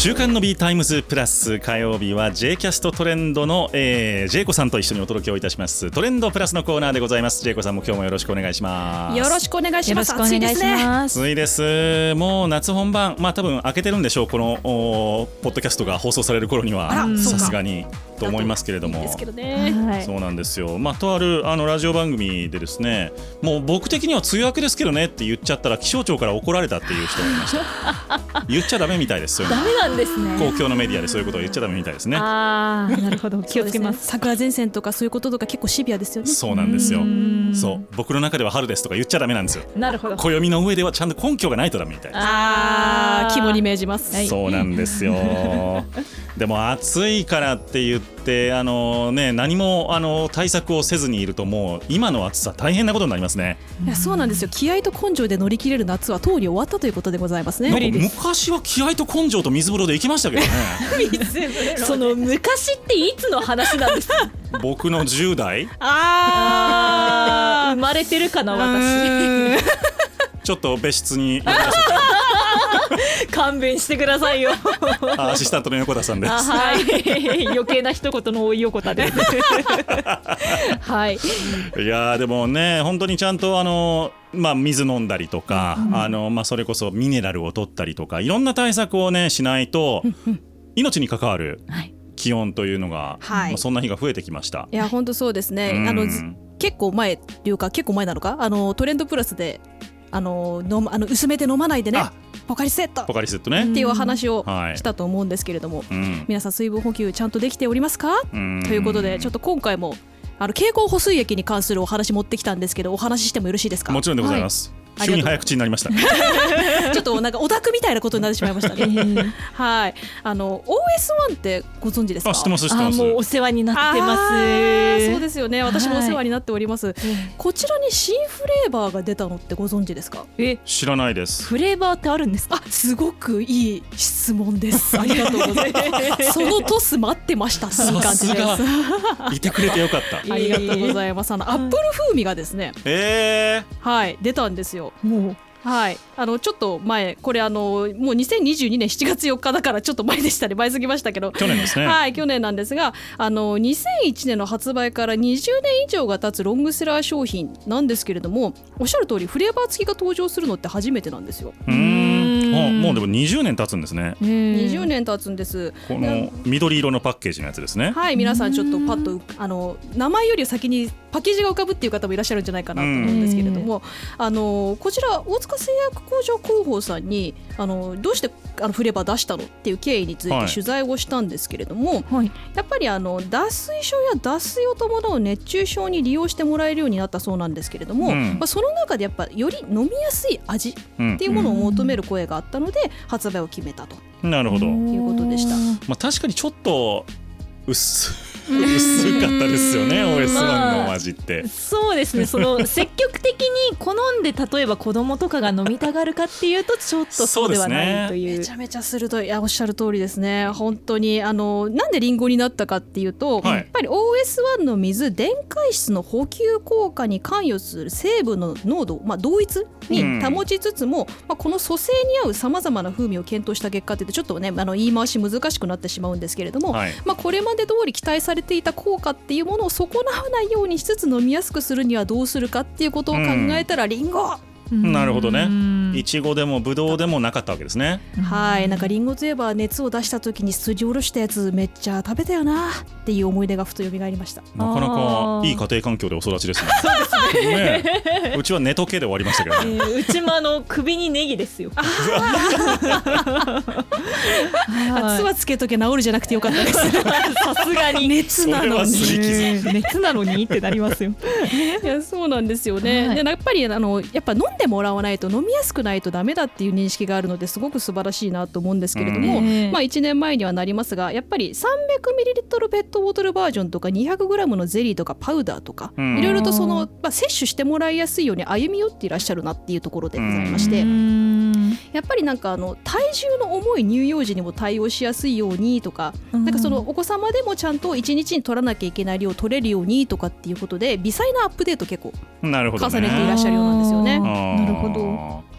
[0.00, 5.90] 週刊の B タイムズプラス火曜日は J キャストトレンドの、えー、ジェイコさんと一緒にお届けをいたします。
[5.90, 7.42] トレンドプラスのコーナーでございます。
[7.42, 9.18] ジェイコさんも今日もよろしくお願いします。
[9.18, 10.14] よろしくお願いします。
[10.14, 10.62] 暑いです。
[10.62, 12.14] ね暑いです。
[12.14, 13.14] もう夏本番。
[13.18, 14.26] まあ多分開けてるんでしょう。
[14.26, 17.06] このおポッドキャストが放送される頃には。
[17.18, 17.84] さすがに。
[18.20, 19.00] と思いますけれども。
[19.00, 20.78] ですけどね、はい、そうなんですよ。
[20.78, 28.44] まあとあるあのラジオ番組でですねもう僕的には梅雨明けですけどねって言っちゃったら気象庁から怒られたっていう人がいました。
[28.48, 30.38] 言っちゃダメみたいですダメなんですね。
[30.38, 32.16] 公共のメディアでそういうことを言っちゃダメみたいですね。
[32.16, 33.42] ああなるほど。
[33.48, 36.24] 気をつけます、ね、桜前線とかそういうこととか結構シビアですよ。
[36.24, 36.72] ねそうなん。
[36.72, 37.00] ですよ
[37.52, 37.86] そう。
[37.96, 39.64] 僕の中では春ですとか言っちゃダメなんですよ。
[39.76, 40.16] なるほど。
[40.16, 42.24] 暦の上ではちゃんと根拠がないとダメみたいです。
[42.24, 45.14] ああ肝に銘じます、はい、そうなんですよ
[46.36, 53.58] でも暑いからって言ってあの、ね、何もあの対策をせずにいるともう今の暑さ大変なことになりますね。
[53.84, 54.48] いやそうなんですよ。
[54.48, 57.70] 気合と根性で乗り切れる夏はとうに終わったということでございますね。
[57.92, 60.48] 昔は気合と根性と水風呂で行きましたけどね。
[61.76, 64.30] その昔っていつの話なんですか？
[64.62, 65.68] 僕の10代。
[65.80, 69.60] ああ生まれてるかな私。
[70.42, 71.40] ちょっと別室に
[73.30, 74.50] 勘弁してくださいよ。
[75.18, 76.32] アシスタントの横田さんです。
[76.32, 77.46] はい。
[77.48, 79.18] 余計な一言の多い横田です。
[80.80, 81.18] はい。
[81.82, 90.04] いやでもね本当にちゃんとあのまあ、水飲んだりとか、うん、あのまあ、それこそミネラルを取ったりとかいろんな対策をねしないと
[90.76, 91.60] 命に関わる
[92.14, 94.68] 気温というのが、はい、まあ、そんな日が増えてきました。
[94.70, 96.06] いや本当そうですね、うん、あの
[96.58, 98.36] 結構前っていうか結構前なのか？
[98.38, 99.60] あのトレンドプラスで
[100.10, 102.02] あの飲あの薄めて飲まないでね
[102.48, 103.04] ポカリセット。
[103.04, 103.64] ポカリセットね。
[103.64, 104.44] っていうお話を
[104.74, 105.86] したと思うんですけれども、はい、
[106.26, 108.22] 皆さん水分補給ちゃんとできておりますか？
[108.30, 109.94] ということでちょっと今回も
[110.38, 113.92] あの経口補水液に関するお話持ってきたんですけどお話ししてもよろしいですか？
[113.92, 115.90] もちろんでございます、はい急に早口になりました。
[116.92, 119.32] ちょっとなんかオタクみたいなことになってしまいましたね。
[119.54, 119.94] はい。
[120.22, 122.34] あの OS1 ってご存知ですか？
[122.34, 122.98] 知ってます知ってます。
[122.98, 125.10] もうお世話になってます。
[125.10, 125.62] そうですよね。
[125.62, 126.86] 私もお世話になっております。
[126.86, 126.94] はい、
[127.38, 130.24] こちらに新フレーバーが出たのってご存知ですか？
[130.38, 131.42] え、知らないです。
[131.44, 132.56] フレーバーってあるんですか？
[132.56, 134.98] あ、すごくいい質問です。
[134.98, 135.80] ありがとうございま
[136.18, 136.32] す。
[136.32, 137.68] そのトス待ってました。
[137.68, 139.34] いい感じです。
[139.34, 140.34] いてくれてよかった。
[140.34, 141.30] ありがとうございます。
[141.32, 142.72] あのアップル風味がですね。
[142.84, 144.89] ええー、はい出たんですよ。
[145.02, 161.52] もうはい、あのちょっと前これあのもう2022年7月4日だからちょっと前でしたね前過ぎましたけど去年ですねはい去年なんですがあの2001年の発売から20年以上が経つロングセラー商品なんですけれどもおっしゃる通りフレーバー付きが登場するのって初めてなんですよ。
[161.66, 162.10] うん
[162.80, 164.16] もうでも20年経つんですね。
[164.20, 165.72] 20年経つんです。
[165.88, 167.92] この緑色のパッケージのやつですね。
[167.92, 173.82] はい皆さんちょっとパッとあの名前より先にパッケージが浮かぶっていう方もいらっしゃるんじゃないかなと思うんですけれども、
[174.18, 190.74] あのこちら大塚製薬工場広報さんにあのどうしてあのフレーバー出したのっていう経緯について取材をしたんですけれども、はい、やっぱりあの脱水症や脱水を伴う熱中症に利用してもらえるようになったそうなんですけれども、うん、まあ、その中でやっぱより飲みやすい味っ
[191.18, 194.66] ていうものを求める声があったので発売を決めたと、なるほど。
[194.66, 195.56] いうことでした。
[195.88, 197.06] まあ、確かにちょっと
[197.66, 202.26] 薄薄かったですよね OS1 の味って、まあ、そうですね。
[202.26, 209.26] その積極的に好んで例えば子供とかが飲みたがるかっていうとちょっとそうではないという、ね、めちゃめちゃ鋭い。
[209.26, 210.48] いやおっしゃる通りですね。
[210.48, 234.10] 本当にあのなんでリンゴになったかっていうと、はい、やっぱり OS1 の水電解質の補給効果に関与する成分の濃度、まあ、同一に保ちつつも、うん、まあ、この組成に合うさまざまな風味を検討した結果ってちょっとねあの言い回し難しくなってしまうんですけれども、はい、まあ、これまで通り期待されていた効果っていうものを損なわないようにしつつ飲みやすくするにはどうするかっていうことを考えたらりん。
[234.10, 234.38] ご
[234.70, 235.48] なるほどね。
[235.94, 238.00] いちごでもぶどうでもなかったわけですね。
[238.22, 242.72] はい、なんかりんごといえば熱を出した時に筋おろしたやつめっちゃ食べたよなっ
[243.04, 244.42] ていう思い出がふと蘇りました。
[244.56, 246.70] なかなかいい家庭環境でお育ちですね。
[247.32, 251.70] ねうちは寝時計で終わりましたけど、ね、えー、うちもあの首にネギですよ。
[255.10, 256.90] 熱はつけとけ治るじゃなくてよかったです。
[256.90, 258.92] さすがに熱なのに
[259.72, 261.12] 熱なのにってなりますよ。
[261.82, 263.08] いやそうなんですよね。
[263.08, 281.30] はい、でやっぱりあのやっぱ飲んでもらわないと飲みやすくないとダメだっていう認識があるのですごく素晴らしいなと思うんですけれども、まあ、1年前にはなりますがやっぱり 300ml ペットボトルバージョンとか 200g のゼリーとかパウダーとかいろいろとその、まあ、摂取してもらいやすいように歩み寄っていらっしゃるなっていうところでございまして。
[281.92, 292.12] やっぱりなんかあの体重の重い乳幼児にも対応しやすいようにとか、なんかそのお子様でもちゃんと1日に取らなきゃいけない量取れるようにとかっていうことで微細なアップデート結構
[292.42, 294.20] 重ねていらっしゃるようなんですよね。
[294.20, 295.50] なるほど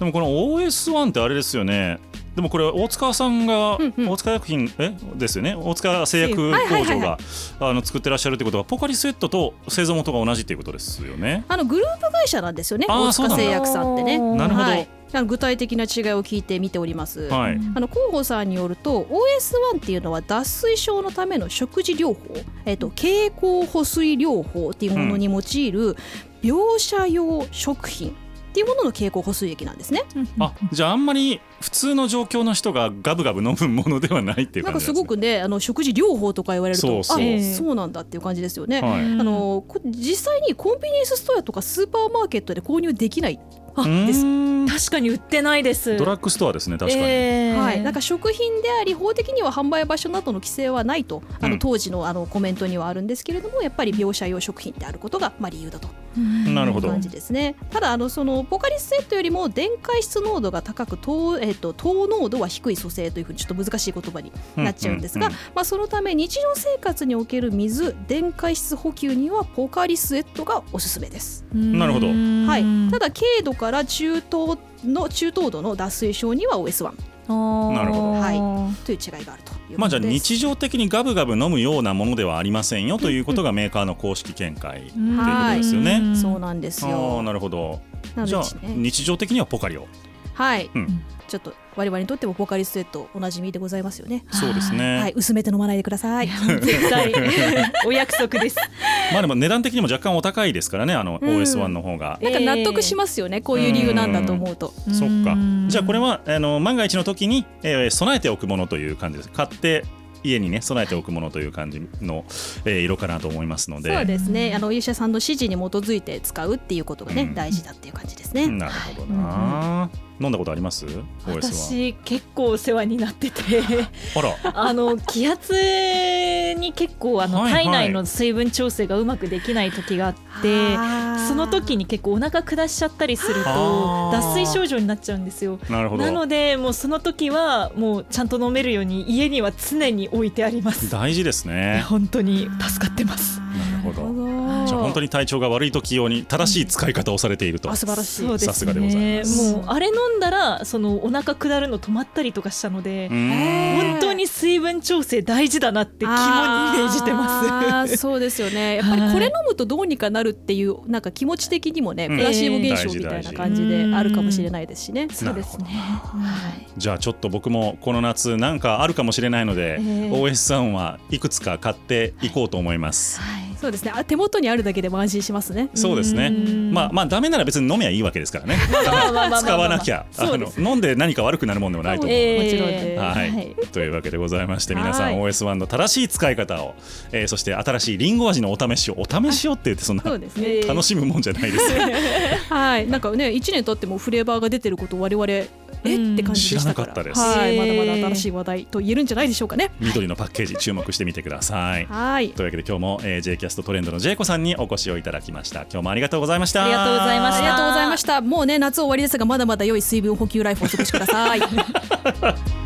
[0.00, 2.00] でもこの OS1 ってあれですよね。
[2.34, 4.96] でもこれ大塚さんが、うんうん、大塚薬品え？
[5.14, 5.54] ですよね。
[5.54, 7.18] 大塚製薬工場が、
[7.60, 11.44] あの作ってらっしゃるってことはポカリスエットと製造元が同じっていうことですよね。
[11.48, 14.18] あのグループ会社なんですよね大塚製薬さんってね。
[14.18, 14.88] なるほど、はい。
[15.26, 22.20] 具体的な違いを聞いてみております、はい、あの広報さんによると OS1 っていうのは脱水症のための食事療法、
[22.64, 25.96] えっと、経口補水療法っていうものに用いる
[26.42, 28.14] 描写用食品
[28.50, 30.02] っていうものの経口補水液なんですね。
[30.40, 37.36] あじゃああんまり普通の状況の人がガブガブ飲むものではないっていう感じなんかすごくねあの食事療法とか言われるとそうそう。
[37.36, 38.80] あそうなんだっていう感じですよね。
[38.80, 43.38] はい、あの実際にコンビニエンスストアとかスーパーマーケットで購入できない。
[43.76, 44.24] あです。
[44.66, 45.96] 確かに売ってないです。
[45.96, 56.88] ドラッグストアですね確かに、えー、はい、なんか食品であり法的には販売場所などの規制はないとあの当時のあのコメントにはあるんですけれどもやっぱり描写用食品であることがまあ理由だとなるほど。
[56.88, 57.54] 感じですね。
[57.70, 71.46] ただあのそのポカリスエットよりも電解質濃度が高く糖,、えーと、糖濃度は低い組成というふうにちょっと難しい言葉になっちゃうんですが、まあ、そのため日常生活における水電解質補給にはポカリスエットがおすすめです。
[71.52, 76.92] なるほど、はい、ただ軽度から中等の中等度の脱水症には OS1
[77.28, 86.16] なるほど、はい、という違いがあるとまあ、じゃあ日常的にガブガブ飲むようなものではありませんよということがメーカーの公式見解ということですよね。
[86.16, 87.22] そうなんですよ。
[87.22, 87.80] なるほど。
[88.24, 89.86] じゃあ日常的にはポカリを。
[90.34, 94.24] はい、うん、ちょっと我々にとってもポカリスエットおなじみでございますよね。
[94.30, 95.00] そうですね。
[95.00, 96.28] はい、薄めて飲まないでください。
[96.62, 97.12] 絶対。
[97.86, 98.56] お約束です。
[99.12, 102.18] まあでも値段的にも若干お高いですからね、あの OS1 の方が。
[102.22, 104.72] なんか納得しますよね、こういう理由なんだと思うと。
[104.92, 105.36] そっか。
[105.68, 109.30] じゃあこれはあの万が一の時に、えー、備えておくものという感じです。
[109.30, 109.84] 買って
[110.22, 112.24] 家にね備えておくものという感じの、
[112.64, 118.46] えー、色かなと思いますのでそうですねあのお医者さんの指示に基づいて使うっていうことがね、うん、大事だっていう感じですね。
[118.48, 120.86] なるほどな、はい飲んだことあります？
[121.26, 123.42] 私結構お世話になってて。
[124.54, 125.52] あ の気圧
[126.58, 130.76] に結構あの、体内の水分調整がうまくできない時があって
[131.28, 135.58] その時に結構お腹下しちゃったりすると脱水症状になっちゃうんですよ。
[135.68, 140.90] なのでもうその時はもうちゃんと飲めるように家には常に置いてあります。
[140.90, 141.84] 大事ですね。
[141.88, 143.40] 本当に助かってます。
[143.40, 148.38] なるほど本当に体調が悪い時用に正しい使い方をされていると、うん、素晴らしい。
[148.38, 149.52] さすがでございます。
[149.52, 156.22] もうあれ飲んだらそのお腹下るの止まったりとかしたので本当に水分調整大事だなって肝にイ
[156.78, 157.96] メージてます。
[157.96, 158.76] そうですよね。
[158.80, 173.92] やっぱりこれ飲むとどうにかなるっていうなんか気持ち的にもね、プラシーボ現象みたいな感じであるかもしれないですしね、そうですね、はい、じゃあちょっと僕もこの夏なんかあるかもしれないので、えー、OS さんはいくつか買っていこうと思います、はいそうですね。
[174.06, 175.68] 手元にあるだけでも安心しますね。
[175.74, 176.30] そうですね。
[176.72, 178.56] まあまあダメなら別に飲めばいいわけですからね。
[179.40, 180.06] 使わなきゃ。
[180.16, 186.74] あの飲んで何か悪くなるもんでもないと思う、えー、もちろんではい、というわけでございまして皆さん OS1 の正しい使い方を、
[187.12, 190.28] えー、そして新しいりんご味のお試しをお試しをって言ってそんな、ね、
[190.66, 191.72] 楽しむもんじゃないです。
[192.52, 192.86] はい。
[192.86, 195.26] なんかね1年経ってもフレーバーが出てることを我々
[195.84, 196.12] え？
[196.12, 196.94] って感じでしたから。
[196.94, 197.56] はい。
[197.56, 199.70] まだまだ新しい話題と言えるんじゃないでしょうかね。
[199.80, 201.86] 緑のパッケージ注目してみてください。
[201.86, 202.30] はい。
[202.30, 205.62] というわけで今日も、えー、J キャストトレンドのジェイコさんにお越しをいただきました。
[205.62, 206.64] 今日もありがとうございました。
[206.64, 207.38] ありがとうございました。
[207.38, 208.20] ありがとうございました。
[208.20, 211.40] もうね夏終わりですがまだまだ良い水分補給ライフをお過ごしください